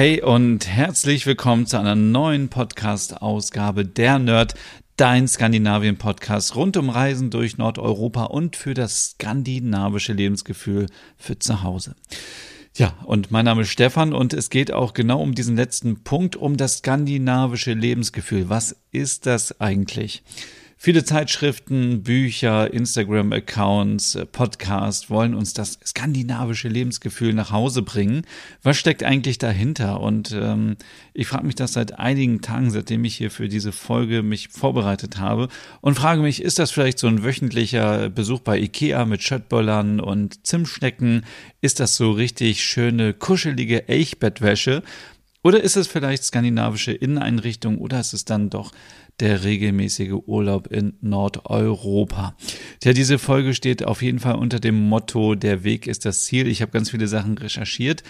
[0.00, 4.54] Hey und herzlich willkommen zu einer neuen Podcast-Ausgabe der Nerd,
[4.96, 10.86] dein Skandinavien-Podcast rund um Reisen durch Nordeuropa und für das skandinavische Lebensgefühl
[11.18, 11.96] für zu Hause.
[12.76, 16.34] Ja, und mein Name ist Stefan und es geht auch genau um diesen letzten Punkt,
[16.34, 18.48] um das skandinavische Lebensgefühl.
[18.48, 20.22] Was ist das eigentlich?
[20.82, 28.22] Viele Zeitschriften, Bücher, Instagram-Accounts, äh, Podcasts wollen uns das skandinavische Lebensgefühl nach Hause bringen.
[28.62, 30.00] Was steckt eigentlich dahinter?
[30.00, 30.76] Und ähm,
[31.12, 35.18] ich frage mich das seit einigen Tagen, seitdem ich hier für diese Folge mich vorbereitet
[35.18, 35.48] habe
[35.82, 40.46] und frage mich, ist das vielleicht so ein wöchentlicher Besuch bei Ikea mit Schöttböllern und
[40.46, 41.26] Zimtschnecken?
[41.60, 44.82] Ist das so richtig schöne, kuschelige Elchbettwäsche?
[45.42, 48.72] Oder ist es vielleicht skandinavische Inneneinrichtung oder ist es dann doch
[49.20, 52.34] der regelmäßige Urlaub in Nordeuropa.
[52.82, 56.46] Ja, diese Folge steht auf jeden Fall unter dem Motto, der Weg ist das Ziel.
[56.46, 58.02] Ich habe ganz viele Sachen recherchiert.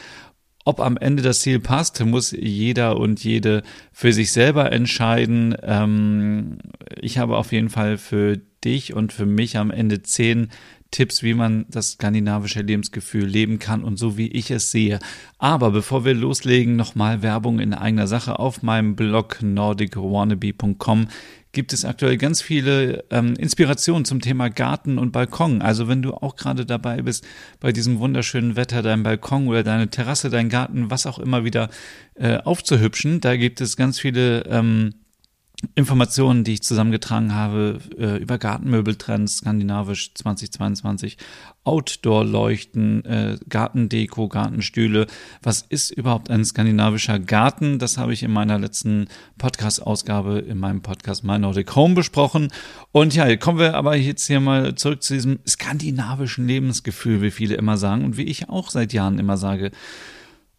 [0.65, 5.57] Ob am Ende das Ziel passt, muss jeder und jede für sich selber entscheiden.
[5.63, 6.59] Ähm,
[7.01, 10.51] ich habe auf jeden Fall für dich und für mich am Ende zehn
[10.91, 14.99] Tipps, wie man das skandinavische Lebensgefühl leben kann und so wie ich es sehe.
[15.39, 18.39] Aber bevor wir loslegen, nochmal Werbung in eigener Sache.
[18.39, 21.07] Auf meinem Blog nordicwannabe.com
[21.53, 25.63] gibt es aktuell ganz viele ähm, Inspirationen zum Thema Garten und Balkon.
[25.63, 27.27] Also wenn du auch gerade dabei bist,
[27.61, 31.71] bei diesem wunderschönen Wetter deinen Balkon oder deine Terrasse, deinen Garten, was auch immer wieder
[32.15, 34.95] äh, aufzuhübschen, da gibt es ganz viele ähm,
[35.75, 41.19] Informationen, die ich zusammengetragen habe äh, über Gartenmöbeltrends, skandinavisch 2022,
[41.65, 45.07] Outdoor-Leuchten, äh, Gartendeko, Gartenstühle.
[45.43, 47.79] Was ist überhaupt ein skandinavischer Garten?
[47.79, 52.49] Das habe ich in meiner letzten Podcast-Ausgabe in meinem Podcast My Nordic Home besprochen.
[52.93, 57.57] Und ja, kommen wir aber jetzt hier mal zurück zu diesem skandinavischen Lebensgefühl, wie viele
[57.57, 59.73] immer sagen und wie ich auch seit Jahren immer sage.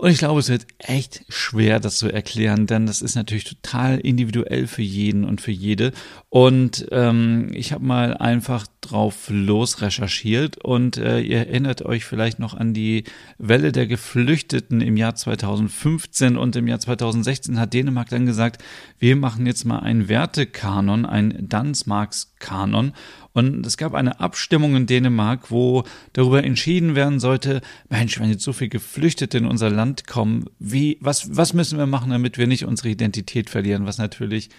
[0.01, 3.99] Und ich glaube, es wird echt schwer, das zu erklären, denn das ist natürlich total
[3.99, 5.91] individuell für jeden und für jede.
[6.29, 12.39] Und ähm, ich habe mal einfach drauf los recherchiert und äh, ihr erinnert euch vielleicht
[12.39, 13.03] noch an die
[13.37, 18.63] Welle der Geflüchteten im Jahr 2015 und im Jahr 2016 hat Dänemark dann gesagt,
[18.97, 22.93] wir machen jetzt mal einen Wertekanon, einen Dansmarks-Kanon
[23.33, 25.83] und es gab eine Abstimmung in Dänemark, wo
[26.13, 30.97] darüber entschieden werden sollte, Mensch, wenn jetzt so viele Geflüchtete in unser Land kommen, wie,
[30.99, 34.49] was, was müssen wir machen, damit wir nicht unsere Identität verlieren, was natürlich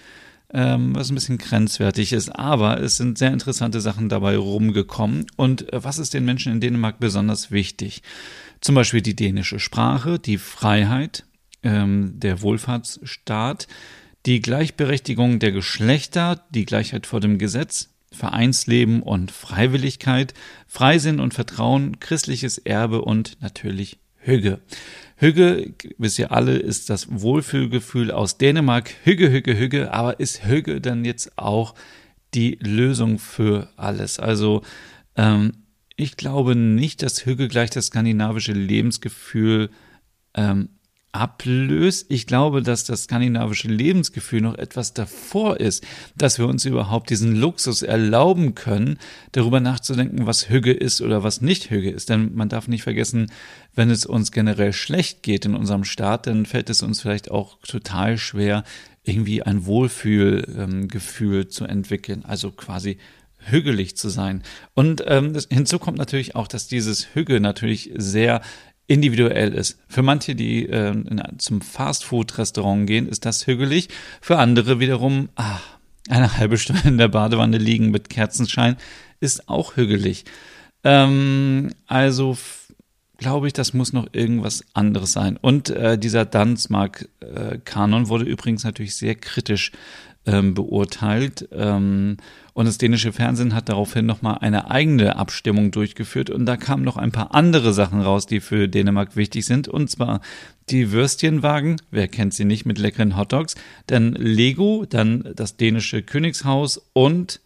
[0.54, 2.28] ähm, was ein bisschen grenzwertig ist.
[2.28, 5.26] Aber es sind sehr interessante Sachen dabei rumgekommen.
[5.36, 8.02] Und äh, was ist den Menschen in Dänemark besonders wichtig?
[8.60, 11.24] Zum Beispiel die dänische Sprache, die Freiheit,
[11.62, 13.66] ähm, der Wohlfahrtsstaat,
[14.26, 20.34] die Gleichberechtigung der Geschlechter, die Gleichheit vor dem Gesetz, Vereinsleben und Freiwilligkeit,
[20.66, 24.60] Freisinn und Vertrauen, christliches Erbe und natürlich Hüge.
[25.16, 28.92] Hügge, wisst ihr alle, ist das Wohlfühlgefühl aus Dänemark.
[29.04, 29.92] Hügge, Hügge, Hügge.
[29.92, 31.74] Aber ist Hügge dann jetzt auch
[32.34, 34.18] die Lösung für alles?
[34.18, 34.62] Also,
[35.16, 35.52] ähm,
[35.96, 39.70] ich glaube nicht, dass Hügge gleich das skandinavische Lebensgefühl
[40.34, 40.70] ähm,
[41.12, 42.06] ablöst.
[42.08, 45.84] Ich glaube, dass das skandinavische Lebensgefühl noch etwas davor ist,
[46.16, 48.98] dass wir uns überhaupt diesen Luxus erlauben können,
[49.32, 52.08] darüber nachzudenken, was Hüge ist oder was nicht Hüge ist.
[52.08, 53.30] Denn man darf nicht vergessen,
[53.74, 57.58] wenn es uns generell schlecht geht in unserem Staat, dann fällt es uns vielleicht auch
[57.60, 58.64] total schwer,
[59.04, 62.24] irgendwie ein Wohlfühlgefühl ähm, zu entwickeln.
[62.24, 62.98] Also quasi
[63.44, 64.42] hügelig zu sein.
[64.74, 68.40] Und ähm, hinzu kommt natürlich auch, dass dieses Hügge natürlich sehr
[68.86, 69.78] individuell ist.
[69.88, 73.88] Für manche, die äh, in, zum Fastfood-Restaurant gehen, ist das hügelig.
[74.20, 75.60] Für andere wiederum, ah,
[76.08, 78.76] eine halbe Stunde in der Badewanne liegen mit Kerzenschein
[79.20, 80.24] ist auch hügelig.
[80.84, 82.36] Ähm, also
[83.18, 85.38] glaube ich, das muss noch irgendwas anderes sein.
[85.40, 89.70] Und äh, dieser Dansmark-Kanon äh, wurde übrigens natürlich sehr kritisch
[90.26, 91.48] ähm, beurteilt.
[91.52, 92.16] Ähm,
[92.54, 96.30] und das dänische Fernsehen hat daraufhin nochmal eine eigene Abstimmung durchgeführt.
[96.30, 99.68] Und da kamen noch ein paar andere Sachen raus, die für Dänemark wichtig sind.
[99.68, 100.20] Und zwar
[100.70, 103.54] die Würstchenwagen, wer kennt sie nicht mit leckeren Hotdogs,
[103.86, 107.40] dann Lego, dann das dänische Königshaus und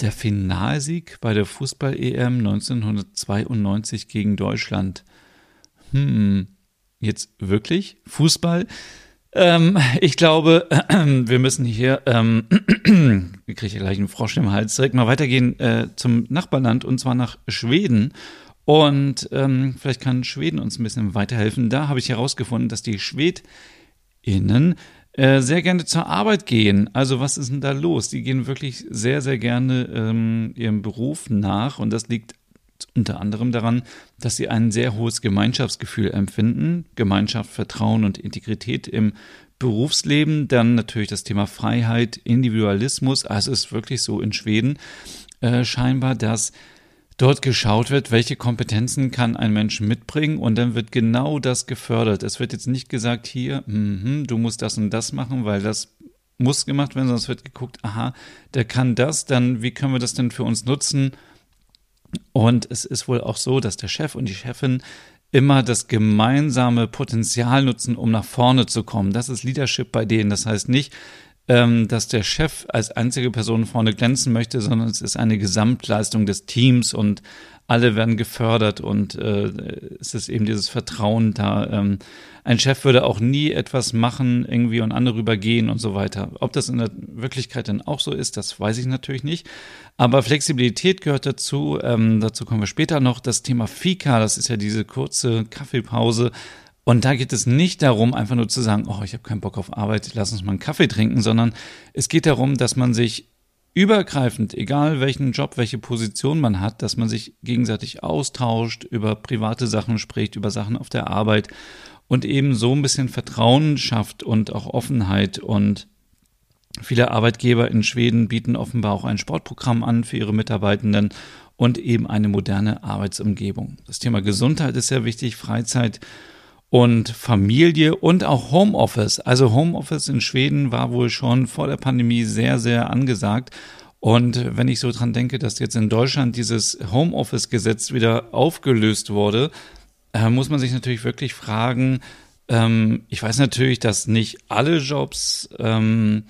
[0.00, 5.04] der Finalsieg bei der Fußball-EM 1992 gegen Deutschland.
[5.92, 6.48] Hm,
[6.98, 7.98] Jetzt wirklich?
[8.06, 8.66] Fußball?
[9.36, 10.94] Ähm, ich glaube, äh,
[11.26, 12.46] wir müssen hier, ähm,
[13.46, 17.14] ich kriege gleich einen Frosch im Hals, direkt mal weitergehen äh, zum Nachbarland und zwar
[17.14, 18.14] nach Schweden.
[18.64, 21.68] Und ähm, vielleicht kann Schweden uns ein bisschen weiterhelfen.
[21.68, 24.74] Da habe ich herausgefunden, dass die SchwedInnen
[25.12, 26.88] äh, sehr gerne zur Arbeit gehen.
[26.94, 28.08] Also was ist denn da los?
[28.08, 32.34] Die gehen wirklich sehr, sehr gerne ähm, ihrem Beruf nach und das liegt
[32.96, 33.82] unter anderem daran,
[34.18, 39.12] dass sie ein sehr hohes Gemeinschaftsgefühl empfinden, Gemeinschaft, Vertrauen und Integrität im
[39.58, 43.24] Berufsleben, dann natürlich das Thema Freiheit, Individualismus.
[43.24, 44.78] Also es ist wirklich so in Schweden
[45.40, 46.52] äh, scheinbar, dass
[47.16, 52.22] dort geschaut wird, welche Kompetenzen kann ein Mensch mitbringen und dann wird genau das gefördert.
[52.22, 55.96] Es wird jetzt nicht gesagt, hier, mh, du musst das und das machen, weil das
[56.38, 58.12] muss gemacht werden, es wird geguckt, aha,
[58.52, 61.12] der kann das, dann wie können wir das denn für uns nutzen?
[62.32, 64.82] Und es ist wohl auch so, dass der Chef und die Chefin
[65.32, 69.12] immer das gemeinsame Potenzial nutzen, um nach vorne zu kommen.
[69.12, 70.30] Das ist Leadership bei denen.
[70.30, 70.92] Das heißt nicht,
[71.48, 76.26] ähm, dass der Chef als einzige Person vorne glänzen möchte, sondern es ist eine Gesamtleistung
[76.26, 77.22] des Teams und
[77.66, 79.50] alle werden gefördert und äh,
[80.00, 81.66] es ist eben dieses Vertrauen da.
[81.70, 81.98] Ähm,
[82.44, 86.30] ein Chef würde auch nie etwas machen irgendwie und andere rübergehen und so weiter.
[86.38, 89.48] Ob das in der Wirklichkeit dann auch so ist, das weiß ich natürlich nicht.
[89.96, 91.80] Aber Flexibilität gehört dazu.
[91.82, 93.18] Ähm, dazu kommen wir später noch.
[93.18, 96.30] Das Thema Fika, das ist ja diese kurze Kaffeepause.
[96.84, 99.58] Und da geht es nicht darum, einfach nur zu sagen, oh, ich habe keinen Bock
[99.58, 101.52] auf Arbeit, lass uns mal einen Kaffee trinken, sondern
[101.94, 103.26] es geht darum, dass man sich
[103.76, 109.66] übergreifend, egal welchen Job, welche Position man hat, dass man sich gegenseitig austauscht, über private
[109.66, 111.48] Sachen spricht, über Sachen auf der Arbeit
[112.08, 115.88] und eben so ein bisschen Vertrauen schafft und auch Offenheit und
[116.80, 121.10] viele Arbeitgeber in Schweden bieten offenbar auch ein Sportprogramm an für ihre Mitarbeitenden
[121.56, 123.76] und eben eine moderne Arbeitsumgebung.
[123.86, 126.00] Das Thema Gesundheit ist sehr wichtig, Freizeit
[126.76, 129.18] und Familie und auch Homeoffice.
[129.18, 133.48] Also Homeoffice in Schweden war wohl schon vor der Pandemie sehr, sehr angesagt.
[133.98, 139.50] Und wenn ich so dran denke, dass jetzt in Deutschland dieses Homeoffice-Gesetz wieder aufgelöst wurde,
[140.12, 142.00] äh, muss man sich natürlich wirklich fragen,
[142.46, 146.24] ähm, ich weiß natürlich, dass nicht alle Jobs ähm,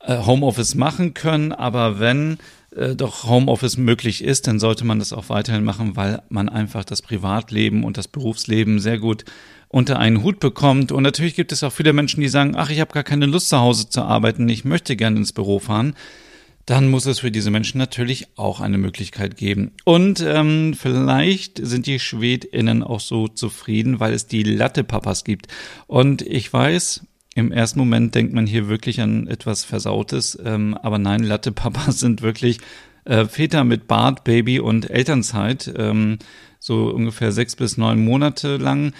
[0.00, 2.38] äh, Homeoffice machen können, aber wenn
[2.74, 6.86] äh, doch Homeoffice möglich ist, dann sollte man das auch weiterhin machen, weil man einfach
[6.86, 9.26] das Privatleben und das Berufsleben sehr gut
[9.68, 10.92] unter einen Hut bekommt.
[10.92, 13.48] Und natürlich gibt es auch viele Menschen, die sagen, ach, ich habe gar keine Lust
[13.48, 15.94] zu Hause zu arbeiten, ich möchte gerne ins Büro fahren
[16.66, 19.70] dann muss es für diese Menschen natürlich auch eine Möglichkeit geben.
[19.84, 25.46] Und ähm, vielleicht sind die SchwedInnen auch so zufrieden, weil es die Latte-Papas gibt.
[25.86, 30.98] Und ich weiß, im ersten Moment denkt man hier wirklich an etwas Versautes, ähm, aber
[30.98, 32.58] nein, Latte-Papas sind wirklich
[33.04, 36.18] äh, Väter mit Bart, Baby und Elternzeit, ähm,
[36.58, 38.92] so ungefähr sechs bis neun Monate lang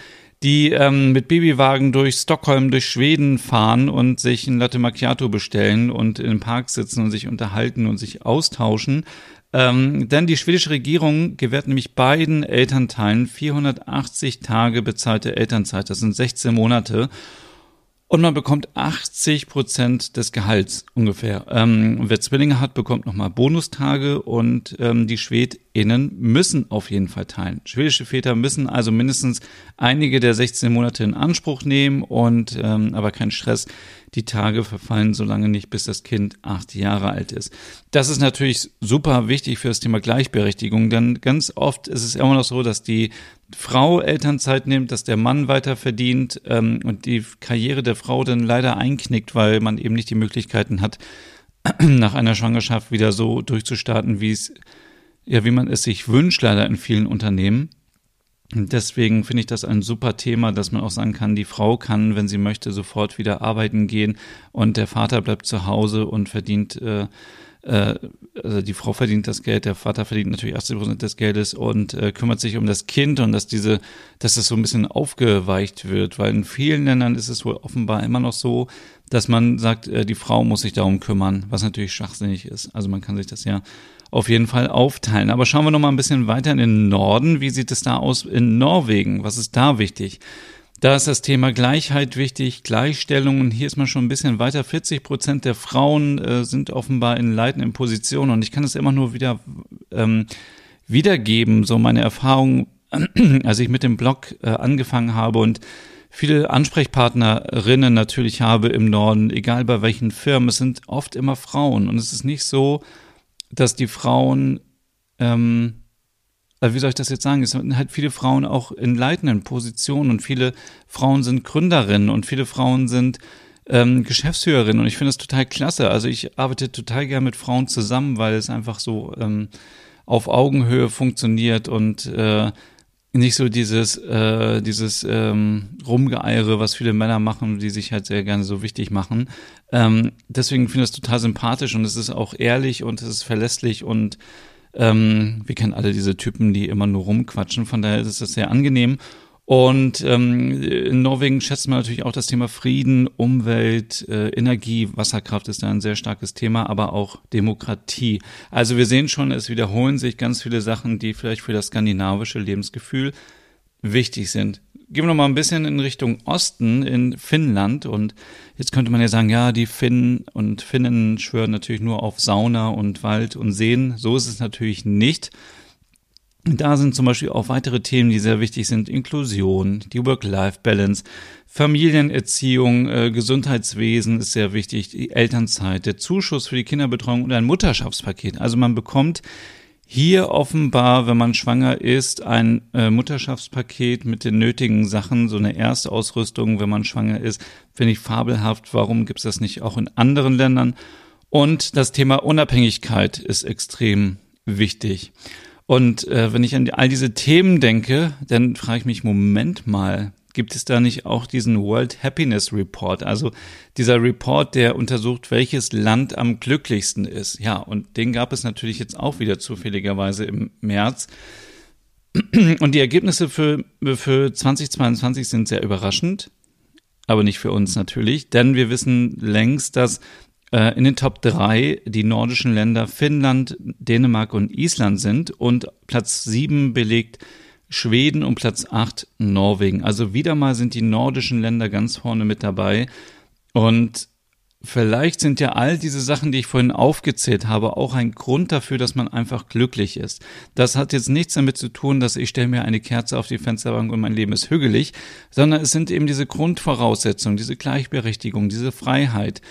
[0.43, 5.91] die ähm, mit Babywagen durch Stockholm, durch Schweden fahren und sich ein Latte Macchiato bestellen
[5.91, 9.05] und im Park sitzen und sich unterhalten und sich austauschen.
[9.53, 15.89] Ähm, denn die schwedische Regierung gewährt nämlich beiden Elternteilen 480 Tage bezahlte Elternzeit.
[15.89, 17.09] Das sind 16 Monate.
[18.09, 21.45] Und man bekommt 80 Prozent des Gehalts ungefähr.
[21.51, 27.25] Ähm, wer Zwillinge hat, bekommt nochmal Bonustage und ähm, die SchwedInnen müssen auf jeden Fall
[27.25, 27.63] teilen.
[27.65, 29.41] Schwedische Väter müssen also mindestens
[29.77, 33.67] einige der 16 Monate in Anspruch nehmen und ähm, aber kein Stress.
[34.15, 37.53] Die Tage verfallen so lange nicht, bis das Kind acht Jahre alt ist.
[37.91, 42.35] Das ist natürlich super wichtig für das Thema Gleichberechtigung, denn ganz oft ist es immer
[42.35, 43.11] noch so, dass die
[43.55, 48.41] Frau Elternzeit nimmt, dass der Mann weiter verdient ähm, und die Karriere der Frau dann
[48.41, 50.99] leider einknickt, weil man eben nicht die Möglichkeiten hat,
[51.81, 54.53] nach einer Schwangerschaft wieder so durchzustarten, wie es
[55.27, 57.71] ja, wie man es sich wünscht, leider in vielen Unternehmen.
[58.55, 62.15] Deswegen finde ich das ein super Thema, dass man auch sagen kann, die Frau kann,
[62.15, 64.19] wenn sie möchte, sofort wieder arbeiten gehen
[64.53, 67.09] und der Vater bleibt zu Hause und verdient äh,
[67.67, 67.95] äh,
[68.43, 71.95] also die Frau verdient das Geld, der Vater verdient natürlich 80 Prozent des Geldes und
[71.95, 73.81] äh, kümmert sich um das Kind und dass diese,
[74.19, 78.05] dass das so ein bisschen aufgeweicht wird, weil in vielen Ländern ist es wohl offenbar
[78.05, 78.69] immer noch so,
[79.11, 82.75] dass man sagt, äh, die Frau muss sich darum kümmern, was natürlich schwachsinnig ist.
[82.75, 83.63] Also man kann sich das ja
[84.13, 85.31] auf jeden Fall aufteilen.
[85.31, 87.41] Aber schauen wir noch mal ein bisschen weiter in den Norden.
[87.41, 89.25] Wie sieht es da aus in Norwegen?
[89.25, 90.21] Was ist da wichtig?
[90.81, 93.41] Da ist das Thema Gleichheit wichtig, Gleichstellung.
[93.41, 94.63] Und hier ist man schon ein bisschen weiter.
[94.63, 98.31] 40 Prozent der Frauen äh, sind offenbar in leitenden Positionen.
[98.31, 99.41] Und ich kann es immer nur wieder
[99.91, 100.27] ähm,
[100.87, 102.67] wiedergeben, so meine Erfahrung,
[103.45, 105.61] als ich mit dem Blog äh, angefangen habe und
[106.11, 110.51] viele Ansprechpartnerinnen natürlich habe im Norden, egal bei welchen Firmen.
[110.51, 111.89] Es sind oft immer Frauen.
[111.89, 112.83] Und es ist nicht so,
[113.51, 114.61] dass die Frauen
[115.19, 115.85] ähm,
[116.61, 117.43] äh, wie soll ich das jetzt sagen?
[117.43, 120.53] Es sind halt viele Frauen auch in leitenden Positionen und viele
[120.87, 123.19] Frauen sind Gründerinnen und viele Frauen sind
[123.69, 125.91] ähm, Geschäftsführerin und ich finde das total klasse.
[125.91, 129.49] Also ich arbeite total gern mit Frauen zusammen, weil es einfach so ähm,
[130.07, 132.53] auf Augenhöhe funktioniert und äh,
[133.13, 138.23] nicht so dieses, äh, dieses ähm, Rumgeeire, was viele Männer machen, die sich halt sehr
[138.23, 139.31] gerne so wichtig machen.
[139.73, 143.23] Ähm, deswegen finde ich das total sympathisch und es ist auch ehrlich und es ist
[143.23, 144.19] verlässlich und
[144.77, 148.51] ähm, wir kennen alle diese Typen, die immer nur rumquatschen, von daher ist es sehr
[148.51, 148.99] angenehm.
[149.47, 155.47] Und ähm, in Norwegen schätzt man natürlich auch das Thema Frieden, Umwelt, äh, Energie, Wasserkraft
[155.47, 158.21] ist da ein sehr starkes Thema, aber auch Demokratie.
[158.51, 162.41] Also wir sehen schon, es wiederholen sich ganz viele Sachen, die vielleicht für das skandinavische
[162.41, 163.13] Lebensgefühl
[163.93, 164.61] wichtig sind.
[164.89, 167.87] Gehen wir noch mal ein bisschen in Richtung Osten, in Finnland.
[167.87, 168.15] Und
[168.57, 172.69] jetzt könnte man ja sagen, ja, die Finnen und Finnen schwören natürlich nur auf Sauna
[172.69, 173.97] und Wald und Seen.
[173.97, 175.31] So ist es natürlich nicht.
[176.45, 178.89] Da sind zum Beispiel auch weitere Themen, die sehr wichtig sind.
[178.89, 181.03] Inklusion, die Work-Life-Balance,
[181.49, 187.45] Familienerziehung, äh, Gesundheitswesen ist sehr wichtig, die Elternzeit, der Zuschuss für die Kinderbetreuung und ein
[187.45, 188.41] Mutterschaftspaket.
[188.41, 189.23] Also man bekommt
[189.89, 195.57] hier offenbar, wenn man schwanger ist, ein äh, Mutterschaftspaket mit den nötigen Sachen, so eine
[195.57, 197.41] Erstausrüstung, wenn man schwanger ist,
[197.73, 198.75] finde ich fabelhaft.
[198.75, 200.75] Warum gibt es das nicht auch in anderen Ländern?
[201.31, 205.13] Und das Thema Unabhängigkeit ist extrem wichtig.
[205.67, 210.13] Und äh, wenn ich an all diese Themen denke, dann frage ich mich, Moment mal,
[210.37, 213.03] gibt es da nicht auch diesen World Happiness Report?
[213.03, 213.33] Also
[213.79, 217.41] dieser Report, der untersucht, welches Land am glücklichsten ist.
[217.41, 221.09] Ja, und den gab es natürlich jetzt auch wieder zufälligerweise im März.
[222.61, 226.31] Und die Ergebnisse für, für 2022 sind sehr überraschend,
[227.07, 230.01] aber nicht für uns natürlich, denn wir wissen längst, dass
[230.51, 236.25] äh, in den Top 3 die nordischen Länder Finnland, Dänemark und Island sind und Platz
[236.25, 237.19] 7 belegt
[237.77, 239.85] Schweden und Platz 8 Norwegen.
[239.85, 242.87] Also wieder mal sind die nordischen Länder ganz vorne mit dabei.
[243.53, 244.09] Und
[244.63, 248.79] vielleicht sind ja all diese Sachen, die ich vorhin aufgezählt habe, auch ein Grund dafür,
[248.79, 250.25] dass man einfach glücklich ist.
[250.55, 253.39] Das hat jetzt nichts damit zu tun, dass ich stelle mir eine Kerze auf die
[253.39, 254.93] Fensterbank und mein Leben ist hügelig,
[255.31, 259.43] sondern es sind eben diese Grundvoraussetzungen, diese Gleichberechtigung, diese Freiheit,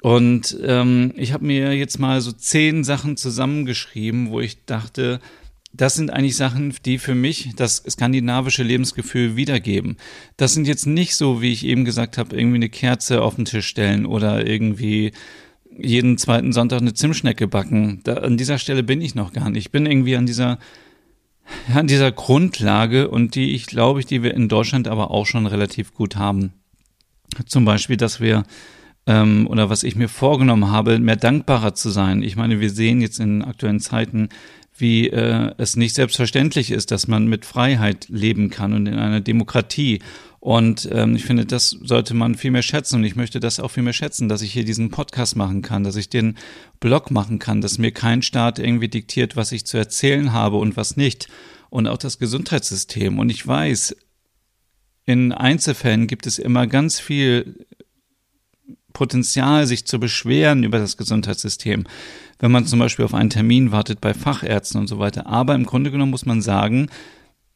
[0.00, 5.20] und ähm, ich habe mir jetzt mal so zehn Sachen zusammengeschrieben, wo ich dachte,
[5.78, 9.96] das sind eigentlich Sachen, die für mich das skandinavische Lebensgefühl wiedergeben.
[10.36, 13.44] Das sind jetzt nicht so, wie ich eben gesagt habe, irgendwie eine Kerze auf den
[13.44, 15.12] Tisch stellen oder irgendwie
[15.76, 18.00] jeden zweiten Sonntag eine Zimtschnecke backen.
[18.02, 19.66] Da, an dieser Stelle bin ich noch gar nicht.
[19.66, 20.58] Ich bin irgendwie an dieser,
[21.72, 25.46] an dieser Grundlage und die ich glaube ich, die wir in Deutschland aber auch schon
[25.46, 26.52] relativ gut haben.
[27.46, 28.42] Zum Beispiel, dass wir
[29.06, 32.22] ähm, oder was ich mir vorgenommen habe, mehr dankbarer zu sein.
[32.22, 34.28] Ich meine, wir sehen jetzt in aktuellen Zeiten,
[34.80, 39.20] wie äh, es nicht selbstverständlich ist, dass man mit Freiheit leben kann und in einer
[39.20, 40.00] Demokratie.
[40.40, 42.96] Und ähm, ich finde, das sollte man viel mehr schätzen.
[42.96, 45.84] Und ich möchte das auch viel mehr schätzen, dass ich hier diesen Podcast machen kann,
[45.84, 46.36] dass ich den
[46.80, 50.76] Blog machen kann, dass mir kein Staat irgendwie diktiert, was ich zu erzählen habe und
[50.76, 51.28] was nicht.
[51.70, 53.18] Und auch das Gesundheitssystem.
[53.18, 53.96] Und ich weiß,
[55.04, 57.66] in Einzelfällen gibt es immer ganz viel
[58.98, 61.84] Potenzial, sich zu beschweren über das Gesundheitssystem,
[62.40, 65.28] wenn man zum Beispiel auf einen Termin wartet bei Fachärzten und so weiter.
[65.28, 66.88] Aber im Grunde genommen muss man sagen,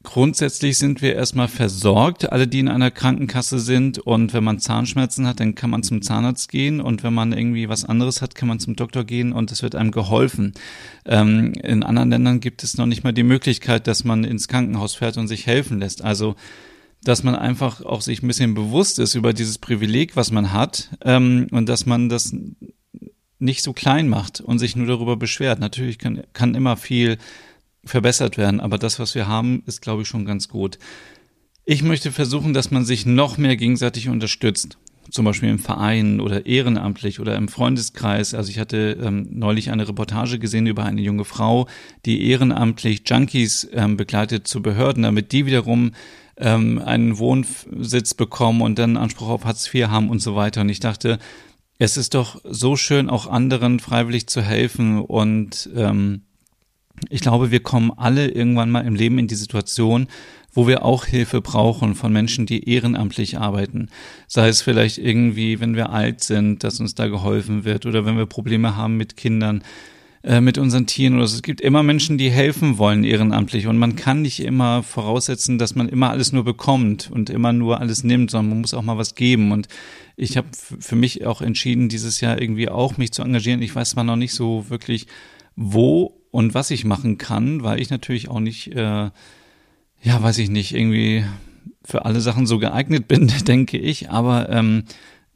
[0.04, 4.00] Grundsätzlich sind wir erstmal versorgt, alle, die in einer Krankenkasse sind.
[4.00, 6.80] Und wenn man Zahnschmerzen hat, dann kann man zum Zahnarzt gehen.
[6.80, 9.76] Und wenn man irgendwie was anderes hat, kann man zum Doktor gehen und es wird
[9.76, 10.54] einem geholfen.
[11.06, 14.96] Ähm, in anderen Ländern gibt es noch nicht mal die Möglichkeit, dass man ins Krankenhaus
[14.96, 16.02] fährt und sich helfen lässt.
[16.02, 16.34] Also
[17.04, 20.90] dass man einfach auch sich ein bisschen bewusst ist über dieses Privileg, was man hat,
[21.04, 22.34] ähm, und dass man das
[23.38, 25.58] nicht so klein macht und sich nur darüber beschwert.
[25.58, 27.18] Natürlich kann, kann immer viel
[27.84, 30.78] verbessert werden, aber das, was wir haben, ist, glaube ich, schon ganz gut.
[31.64, 34.78] Ich möchte versuchen, dass man sich noch mehr gegenseitig unterstützt.
[35.10, 38.34] Zum Beispiel im Verein oder ehrenamtlich oder im Freundeskreis.
[38.34, 41.66] Also ich hatte ähm, neulich eine Reportage gesehen über eine junge Frau,
[42.06, 45.92] die ehrenamtlich Junkies ähm, begleitet zu Behörden, damit die wiederum
[46.36, 50.62] ähm, einen Wohnsitz bekommen und dann Anspruch auf Hartz IV haben und so weiter.
[50.62, 51.18] Und ich dachte,
[51.78, 55.00] es ist doch so schön, auch anderen freiwillig zu helfen.
[55.00, 56.22] Und ähm,
[57.08, 60.06] ich glaube, wir kommen alle irgendwann mal im Leben in die Situation,
[60.52, 63.88] wo wir auch Hilfe brauchen von Menschen, die ehrenamtlich arbeiten.
[64.28, 68.18] Sei es vielleicht irgendwie, wenn wir alt sind, dass uns da geholfen wird oder wenn
[68.18, 69.64] wir Probleme haben mit Kindern.
[70.24, 71.34] Äh, mit unseren Tieren oder so.
[71.34, 75.74] Es gibt immer Menschen, die helfen wollen ehrenamtlich und man kann nicht immer voraussetzen, dass
[75.74, 78.96] man immer alles nur bekommt und immer nur alles nimmt, sondern man muss auch mal
[78.96, 79.66] was geben und
[80.14, 83.62] ich habe für mich auch entschieden, dieses Jahr irgendwie auch mich zu engagieren.
[83.62, 85.08] Ich weiß zwar noch nicht so wirklich,
[85.56, 89.10] wo und was ich machen kann, weil ich natürlich auch nicht, äh,
[90.02, 91.24] ja, weiß ich nicht, irgendwie
[91.84, 94.10] für alle Sachen so geeignet bin, denke ich.
[94.10, 94.84] Aber ähm,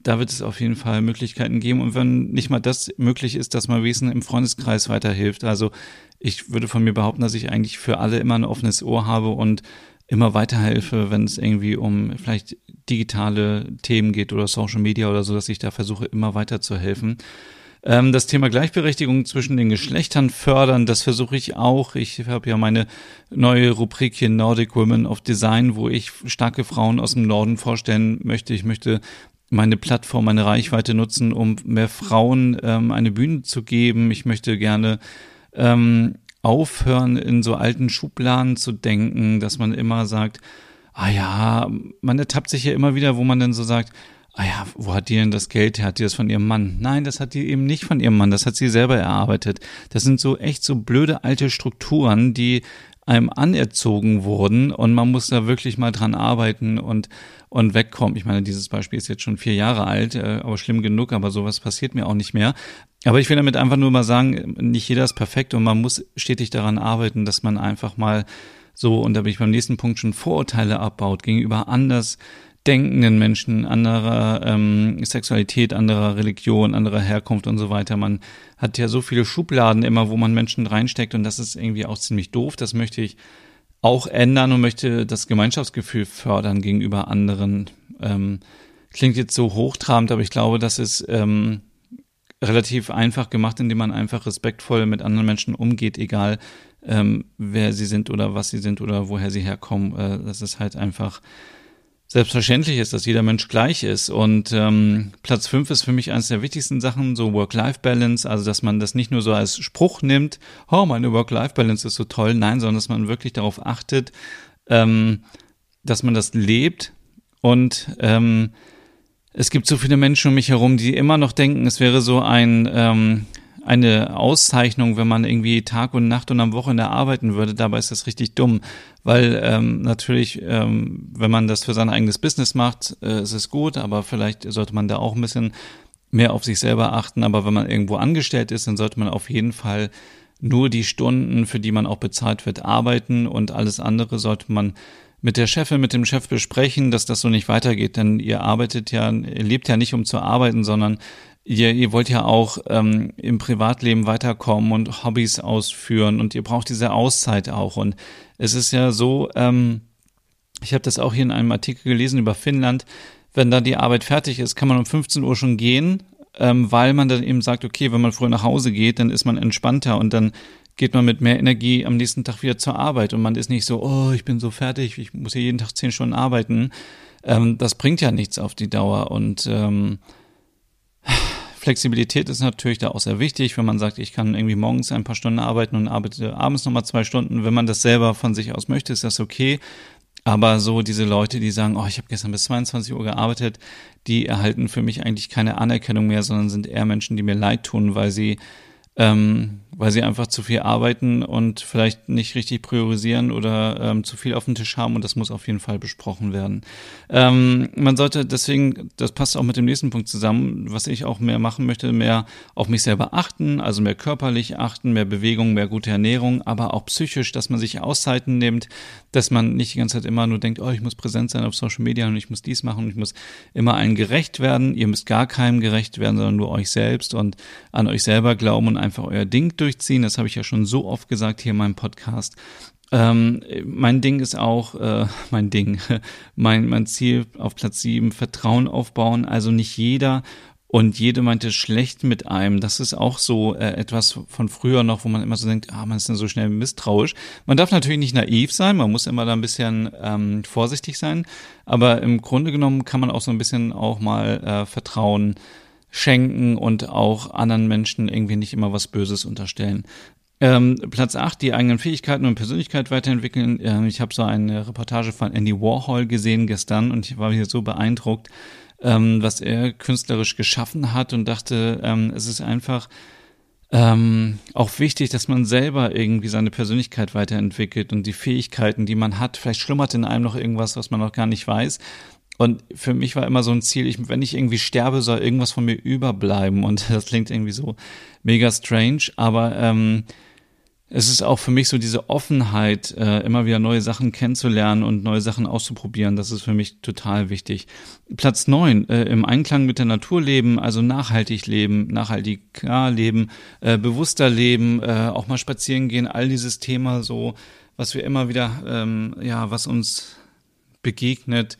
[0.06, 1.80] da wird es auf jeden Fall Möglichkeiten geben.
[1.80, 5.42] Und wenn nicht mal das möglich ist, dass man Wesen im Freundeskreis weiterhilft.
[5.42, 5.72] Also
[6.20, 9.28] ich würde von mir behaupten, dass ich eigentlich für alle immer ein offenes Ohr habe
[9.28, 9.62] und
[10.06, 12.56] immer weiterhelfe, wenn es irgendwie um vielleicht
[12.88, 16.78] digitale Themen geht oder Social Media oder so, dass ich da versuche, immer weiter zu
[16.78, 17.18] helfen.
[17.82, 21.96] Ähm, das Thema Gleichberechtigung zwischen den Geschlechtern fördern, das versuche ich auch.
[21.96, 22.86] Ich habe ja meine
[23.30, 28.20] neue Rubrik hier Nordic Women of Design, wo ich starke Frauen aus dem Norden vorstellen
[28.22, 28.54] möchte.
[28.54, 29.00] Ich möchte
[29.48, 34.10] meine Plattform, meine Reichweite nutzen, um mehr Frauen ähm, eine Bühne zu geben.
[34.10, 34.98] Ich möchte gerne
[35.52, 40.40] ähm, aufhören, in so alten Schubladen zu denken, dass man immer sagt,
[40.92, 43.92] ah ja, man ertappt sich ja immer wieder, wo man dann so sagt,
[44.32, 45.86] ah ja, wo hat die denn das Geld her?
[45.86, 46.76] Hat die das von ihrem Mann?
[46.80, 49.60] Nein, das hat die eben nicht von ihrem Mann, das hat sie selber erarbeitet.
[49.90, 52.62] Das sind so echt so blöde alte Strukturen, die
[53.06, 57.08] einem anerzogen wurden und man muss da wirklich mal dran arbeiten und
[57.48, 58.16] und wegkommen.
[58.16, 61.30] Ich meine, dieses Beispiel ist jetzt schon vier Jahre alt, äh, aber schlimm genug, aber
[61.30, 62.54] sowas passiert mir auch nicht mehr.
[63.04, 66.04] Aber ich will damit einfach nur mal sagen, nicht jeder ist perfekt und man muss
[66.16, 68.26] stetig daran arbeiten, dass man einfach mal
[68.74, 72.18] so, und da bin ich beim nächsten Punkt schon Vorurteile abbaut gegenüber anders
[72.66, 77.96] denkenden Menschen, anderer ähm, Sexualität, anderer Religion, anderer Herkunft und so weiter.
[77.96, 78.20] Man
[78.56, 81.98] hat ja so viele Schubladen immer, wo man Menschen reinsteckt und das ist irgendwie auch
[81.98, 82.56] ziemlich doof.
[82.56, 83.16] Das möchte ich
[83.82, 87.70] auch ändern und möchte das Gemeinschaftsgefühl fördern gegenüber anderen.
[88.00, 88.40] Ähm,
[88.90, 91.60] klingt jetzt so hochtrabend, aber ich glaube, das ist ähm,
[92.42, 96.38] relativ einfach gemacht, indem man einfach respektvoll mit anderen Menschen umgeht, egal
[96.84, 99.96] ähm, wer sie sind oder was sie sind oder woher sie herkommen.
[99.96, 101.20] Äh, das ist halt einfach
[102.08, 104.10] selbstverständlich ist, dass jeder Mensch gleich ist.
[104.10, 108.62] Und ähm, Platz fünf ist für mich eines der wichtigsten Sachen, so Work-Life-Balance, also dass
[108.62, 110.38] man das nicht nur so als Spruch nimmt,
[110.70, 114.12] oh, meine Work-Life-Balance ist so toll, nein, sondern dass man wirklich darauf achtet,
[114.68, 115.24] ähm,
[115.82, 116.92] dass man das lebt.
[117.40, 118.50] Und ähm,
[119.32, 122.20] es gibt so viele Menschen um mich herum, die immer noch denken, es wäre so
[122.22, 123.26] ein ähm,
[123.66, 127.52] eine Auszeichnung, wenn man irgendwie Tag und Nacht und am Wochenende arbeiten würde.
[127.52, 128.60] Dabei ist das richtig dumm,
[129.02, 133.50] weil ähm, natürlich, ähm, wenn man das für sein eigenes Business macht, äh, ist es
[133.50, 135.52] gut, aber vielleicht sollte man da auch ein bisschen
[136.12, 137.24] mehr auf sich selber achten.
[137.24, 139.90] Aber wenn man irgendwo angestellt ist, dann sollte man auf jeden Fall
[140.40, 144.74] nur die Stunden, für die man auch bezahlt wird, arbeiten und alles andere sollte man
[145.22, 148.92] mit der Chefin, mit dem Chef besprechen, dass das so nicht weitergeht, denn ihr arbeitet
[148.92, 150.98] ja, ihr lebt ja nicht um zu arbeiten, sondern
[151.46, 156.68] ihr, ihr wollt ja auch ähm, im Privatleben weiterkommen und Hobbys ausführen und ihr braucht
[156.68, 157.76] diese Auszeit auch.
[157.76, 157.94] Und
[158.36, 159.82] es ist ja so, ähm,
[160.60, 162.84] ich habe das auch hier in einem Artikel gelesen über Finnland,
[163.32, 166.02] wenn da die Arbeit fertig ist, kann man um 15 Uhr schon gehen,
[166.36, 169.24] ähm, weil man dann eben sagt, okay, wenn man früher nach Hause geht, dann ist
[169.24, 170.32] man entspannter und dann
[170.74, 173.64] geht man mit mehr Energie am nächsten Tag wieder zur Arbeit und man ist nicht
[173.64, 176.70] so, oh, ich bin so fertig, ich muss hier jeden Tag zehn Stunden arbeiten.
[177.22, 179.98] Ähm, das bringt ja nichts auf die Dauer und ähm,
[181.66, 185.02] Flexibilität ist natürlich da auch sehr wichtig, wenn man sagt, ich kann irgendwie morgens ein
[185.02, 187.44] paar Stunden arbeiten und arbeite abends nochmal zwei Stunden.
[187.44, 189.58] Wenn man das selber von sich aus möchte, ist das okay.
[190.22, 193.58] Aber so diese Leute, die sagen, oh, ich habe gestern bis 22 Uhr gearbeitet,
[194.06, 197.64] die erhalten für mich eigentlich keine Anerkennung mehr, sondern sind eher Menschen, die mir leid
[197.64, 198.38] tun, weil sie
[198.96, 204.16] ähm, weil sie einfach zu viel arbeiten und vielleicht nicht richtig priorisieren oder ähm, zu
[204.16, 206.62] viel auf dem Tisch haben und das muss auf jeden Fall besprochen werden.
[207.10, 211.20] Ähm, man sollte deswegen, das passt auch mit dem nächsten Punkt zusammen, was ich auch
[211.20, 215.68] mehr machen möchte, mehr auf mich selber achten, also mehr körperlich achten, mehr Bewegung, mehr
[215.68, 218.70] gute Ernährung, aber auch psychisch, dass man sich Auszeiten nimmt,
[219.12, 221.54] dass man nicht die ganze Zeit immer nur denkt, oh, ich muss präsent sein auf
[221.54, 223.12] Social Media und ich muss dies machen und ich muss
[223.52, 224.74] immer allen gerecht werden.
[224.74, 227.36] Ihr müsst gar keinem gerecht werden, sondern nur euch selbst und
[227.72, 230.02] an euch selber glauben und einfach euer Ding durch durchziehen.
[230.02, 232.36] Das habe ich ja schon so oft gesagt hier in meinem Podcast.
[232.92, 235.78] Ähm, mein Ding ist auch, äh, mein Ding,
[236.36, 239.24] mein, mein Ziel auf Platz sieben Vertrauen aufbauen.
[239.24, 240.22] Also nicht jeder
[240.68, 242.60] und jede meinte schlecht mit einem.
[242.60, 245.86] Das ist auch so äh, etwas von früher noch, wo man immer so denkt, ah,
[245.86, 247.14] man ist dann so schnell misstrauisch.
[247.44, 251.24] Man darf natürlich nicht naiv sein, man muss immer da ein bisschen ähm, vorsichtig sein.
[251.64, 255.36] Aber im Grunde genommen kann man auch so ein bisschen auch mal äh, Vertrauen
[255.90, 259.84] schenken und auch anderen Menschen irgendwie nicht immer was Böses unterstellen.
[260.38, 263.58] Ähm, Platz 8, die eigenen Fähigkeiten und Persönlichkeit weiterentwickeln.
[263.62, 267.46] Ähm, ich habe so eine Reportage von Andy Warhol gesehen gestern und ich war hier
[267.46, 268.28] so beeindruckt,
[268.82, 272.88] ähm, was er künstlerisch geschaffen hat und dachte, ähm, es ist einfach
[273.72, 279.18] ähm, auch wichtig, dass man selber irgendwie seine Persönlichkeit weiterentwickelt und die Fähigkeiten, die man
[279.18, 279.36] hat.
[279.38, 281.78] Vielleicht schlummert in einem noch irgendwas, was man noch gar nicht weiß.
[282.38, 285.52] Und für mich war immer so ein Ziel, ich, wenn ich irgendwie sterbe, soll irgendwas
[285.52, 286.64] von mir überbleiben.
[286.64, 287.76] Und das klingt irgendwie so
[288.22, 290.04] mega strange, aber ähm,
[290.88, 295.02] es ist auch für mich so diese Offenheit, äh, immer wieder neue Sachen kennenzulernen und
[295.02, 296.14] neue Sachen auszuprobieren.
[296.14, 297.66] Das ist für mich total wichtig.
[298.16, 303.78] Platz neun äh, im Einklang mit der Natur leben, also nachhaltig leben, nachhaltiger leben, äh,
[303.78, 307.34] bewusster leben, äh, auch mal spazieren gehen, all dieses Thema so,
[307.76, 310.16] was wir immer wieder, ähm, ja, was uns
[310.82, 311.58] begegnet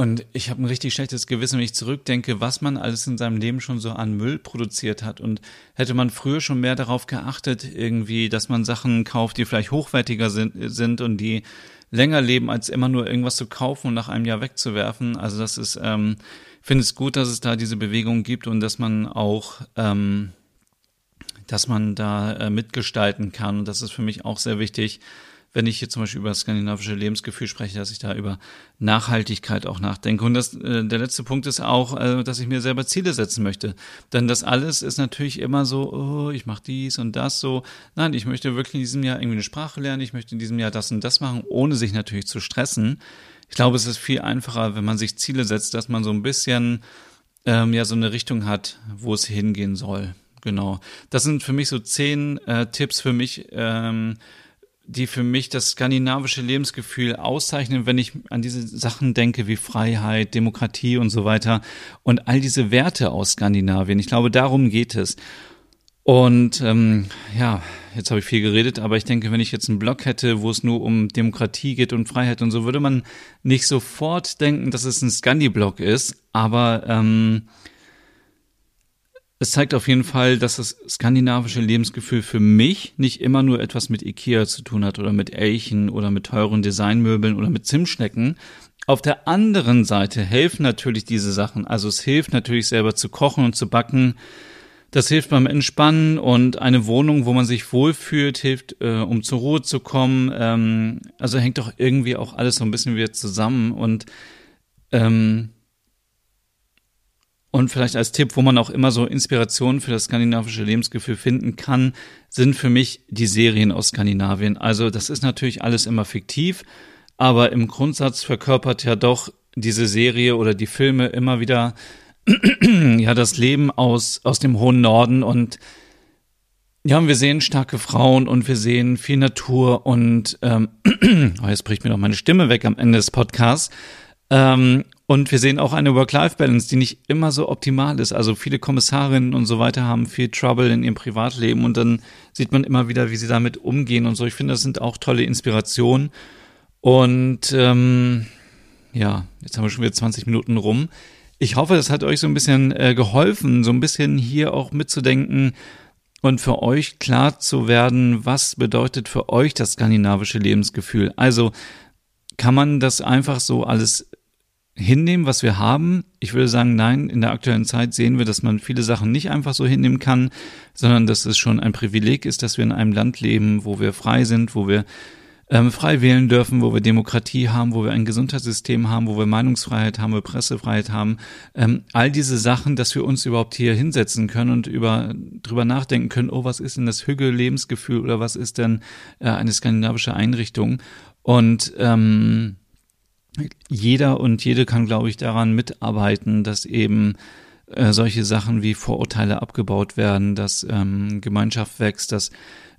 [0.00, 3.36] und ich habe ein richtig schlechtes Gewissen, wenn ich zurückdenke, was man alles in seinem
[3.36, 5.20] Leben schon so an Müll produziert hat.
[5.20, 5.42] Und
[5.74, 10.30] hätte man früher schon mehr darauf geachtet, irgendwie, dass man Sachen kauft, die vielleicht hochwertiger
[10.30, 11.42] sind, sind und die
[11.90, 15.18] länger leben, als immer nur irgendwas zu kaufen und nach einem Jahr wegzuwerfen.
[15.18, 16.16] Also das ist, ähm,
[16.62, 20.30] finde es gut, dass es da diese Bewegung gibt und dass man auch, ähm,
[21.46, 23.58] dass man da äh, mitgestalten kann.
[23.58, 25.00] Und das ist für mich auch sehr wichtig
[25.52, 28.38] wenn ich hier zum Beispiel über das skandinavische Lebensgefühl spreche, dass ich da über
[28.78, 30.24] Nachhaltigkeit auch nachdenke.
[30.24, 33.42] Und das, äh, der letzte Punkt ist auch, äh, dass ich mir selber Ziele setzen
[33.42, 33.74] möchte.
[34.12, 37.64] Denn das alles ist natürlich immer so, oh, ich mache dies und das so.
[37.96, 40.58] Nein, ich möchte wirklich in diesem Jahr irgendwie eine Sprache lernen, ich möchte in diesem
[40.58, 43.00] Jahr das und das machen, ohne sich natürlich zu stressen.
[43.48, 46.22] Ich glaube, es ist viel einfacher, wenn man sich Ziele setzt, dass man so ein
[46.22, 46.84] bisschen
[47.44, 50.14] ähm, ja so eine Richtung hat, wo es hingehen soll.
[50.42, 50.80] Genau.
[51.10, 54.16] Das sind für mich so zehn äh, Tipps für mich, ähm,
[54.90, 60.34] die für mich das skandinavische Lebensgefühl auszeichnen, wenn ich an diese Sachen denke wie Freiheit,
[60.34, 61.60] Demokratie und so weiter
[62.02, 63.98] und all diese Werte aus Skandinavien.
[63.98, 65.16] Ich glaube, darum geht es.
[66.02, 67.06] Und ähm,
[67.38, 67.62] ja,
[67.94, 70.50] jetzt habe ich viel geredet, aber ich denke, wenn ich jetzt einen Blog hätte, wo
[70.50, 73.04] es nur um Demokratie geht und Freiheit und so, würde man
[73.42, 76.16] nicht sofort denken, dass es ein Scandi-Blog ist.
[76.32, 77.48] Aber ähm,
[79.42, 83.88] es zeigt auf jeden Fall, dass das skandinavische Lebensgefühl für mich nicht immer nur etwas
[83.88, 88.36] mit Ikea zu tun hat oder mit Elchen oder mit teuren Designmöbeln oder mit Zimtschnecken.
[88.86, 91.66] Auf der anderen Seite helfen natürlich diese Sachen.
[91.66, 94.16] Also es hilft natürlich selber zu kochen und zu backen.
[94.90, 99.38] Das hilft beim Entspannen und eine Wohnung, wo man sich wohlfühlt, hilft, äh, um zur
[99.38, 100.30] Ruhe zu kommen.
[100.36, 104.04] Ähm, also hängt doch irgendwie auch alles so ein bisschen wieder zusammen und
[104.92, 105.50] ähm,
[107.50, 111.56] und vielleicht als Tipp, wo man auch immer so Inspirationen für das skandinavische Lebensgefühl finden
[111.56, 111.94] kann,
[112.28, 114.56] sind für mich die Serien aus Skandinavien.
[114.56, 116.62] Also das ist natürlich alles immer fiktiv,
[117.16, 121.74] aber im Grundsatz verkörpert ja doch diese Serie oder die Filme immer wieder
[122.98, 125.58] ja das Leben aus aus dem hohen Norden und
[126.82, 130.68] ja, wir sehen starke Frauen und wir sehen viel Natur und ähm,
[131.42, 133.70] oh, jetzt bricht mir doch meine Stimme weg am Ende des Podcasts.
[134.30, 138.12] Ähm, und wir sehen auch eine Work-Life-Balance, die nicht immer so optimal ist.
[138.12, 142.00] Also viele Kommissarinnen und so weiter haben viel Trouble in ihrem Privatleben und dann
[142.32, 144.24] sieht man immer wieder, wie sie damit umgehen und so.
[144.24, 146.10] Ich finde, das sind auch tolle Inspirationen.
[146.80, 148.26] Und ähm,
[148.92, 150.90] ja, jetzt haben wir schon wieder 20 Minuten rum.
[151.40, 154.70] Ich hoffe, das hat euch so ein bisschen äh, geholfen, so ein bisschen hier auch
[154.70, 155.54] mitzudenken
[156.22, 161.12] und für euch klar zu werden, was bedeutet für euch das skandinavische Lebensgefühl.
[161.16, 161.50] Also
[162.36, 164.08] kann man das einfach so alles
[164.80, 166.04] hinnehmen, was wir haben?
[166.18, 169.30] Ich würde sagen, nein, in der aktuellen Zeit sehen wir, dass man viele Sachen nicht
[169.30, 170.30] einfach so hinnehmen kann,
[170.74, 173.92] sondern dass es schon ein Privileg ist, dass wir in einem Land leben, wo wir
[173.92, 174.84] frei sind, wo wir
[175.50, 179.26] ähm, frei wählen dürfen, wo wir Demokratie haben, wo wir ein Gesundheitssystem haben, wo wir
[179.26, 181.18] Meinungsfreiheit haben, wo wir Pressefreiheit haben.
[181.54, 185.12] Ähm, all diese Sachen, dass wir uns überhaupt hier hinsetzen können und über
[185.42, 188.80] drüber nachdenken können, oh, was ist denn das Hügel-Lebensgefühl oder was ist denn
[189.18, 190.80] äh, eine skandinavische Einrichtung?
[191.22, 192.56] Und ähm,
[193.68, 197.14] jeder und jede kann, glaube ich, daran mitarbeiten, dass eben
[197.66, 202.30] äh, solche Sachen wie Vorurteile abgebaut werden, dass ähm, Gemeinschaft wächst, dass,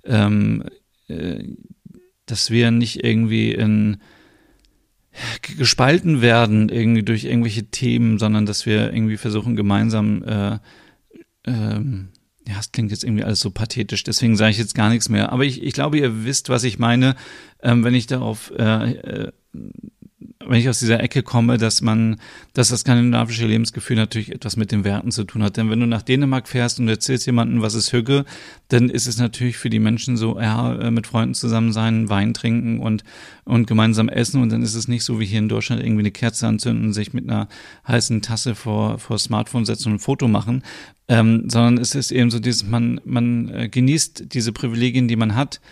[0.04, 0.64] ähm,
[1.08, 1.44] äh,
[2.26, 3.98] dass wir nicht irgendwie in
[5.58, 10.58] gespalten werden irgendwie durch irgendwelche Themen, sondern dass wir irgendwie versuchen gemeinsam äh,
[11.46, 12.08] ähm,
[12.46, 15.32] ja, es klingt jetzt irgendwie alles so pathetisch, deswegen sage ich jetzt gar nichts mehr.
[15.32, 17.14] Aber ich, ich glaube, ihr wisst, was ich meine,
[17.62, 19.32] ähm, wenn ich darauf äh, äh,
[20.52, 22.20] wenn ich aus dieser Ecke komme, dass man,
[22.52, 25.56] dass das skandinavische Lebensgefühl natürlich etwas mit den Werten zu tun hat.
[25.56, 28.26] Denn wenn du nach Dänemark fährst und erzählst jemandem, was ist Hügge,
[28.68, 32.34] dann ist es natürlich für die Menschen so, ja, äh, mit Freunden zusammen sein, Wein
[32.34, 33.02] trinken und,
[33.44, 34.42] und gemeinsam essen.
[34.42, 37.14] Und dann ist es nicht so wie hier in Deutschland irgendwie eine Kerze anzünden, sich
[37.14, 37.48] mit einer
[37.88, 40.64] heißen Tasse vor, vor Smartphone setzen und ein Foto machen.
[41.08, 45.34] Ähm, sondern es ist eben so dieses, man, man äh, genießt diese Privilegien, die man
[45.34, 45.62] hat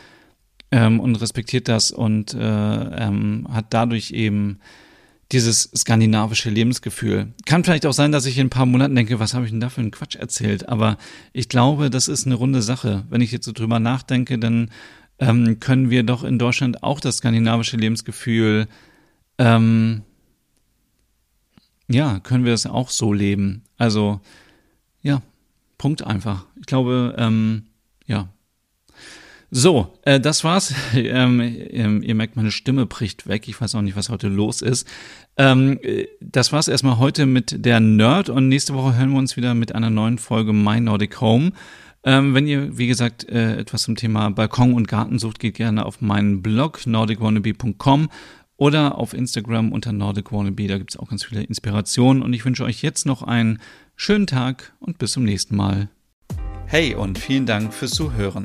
[0.71, 4.61] ähm, und respektiert das und äh, ähm, hat dadurch eben
[5.33, 7.29] dieses skandinavische Lebensgefühl.
[7.47, 9.61] Kann vielleicht auch sein, dass ich in ein paar Monaten denke, was habe ich denn
[9.61, 10.69] da für einen Quatsch erzählt?
[10.69, 10.99] Aber
[11.33, 13.05] ich glaube, das ist eine runde Sache.
[13.11, 14.71] Wenn ich jetzt so drüber nachdenke, dann
[15.21, 18.67] ähm, können wir doch in Deutschland auch das skandinavische Lebensgefühl,
[19.39, 20.03] ähm,
[21.89, 23.63] ja, können wir es auch so leben.
[23.77, 24.21] Also,
[25.03, 25.23] ja,
[25.79, 26.47] Punkt einfach.
[26.59, 27.67] Ich glaube, ähm,
[28.07, 28.29] ja,
[29.53, 30.75] So, äh, das war's.
[30.95, 33.49] Ähm, ähm, ihr merkt, meine Stimme bricht weg.
[33.49, 34.87] Ich weiß auch nicht, was heute los ist.
[35.37, 39.37] Ähm, äh, das war's erstmal heute mit der Nerd und nächste Woche hören wir uns
[39.37, 41.53] wieder mit einer neuen Folge My Nordic Home.
[42.05, 45.85] Ähm, wenn ihr, wie gesagt, äh, etwas zum Thema Balkon und Garten sucht, geht gerne
[45.85, 48.09] auf meinen Blog nordicwannabe.com
[48.57, 50.67] oder auf Instagram unter nordicwannabe.
[50.67, 53.59] Da gibt's auch ganz viele Inspirationen und ich wünsche euch jetzt noch einen
[53.97, 55.89] schönen Tag und bis zum nächsten Mal.
[56.67, 58.45] Hey und vielen Dank fürs Zuhören.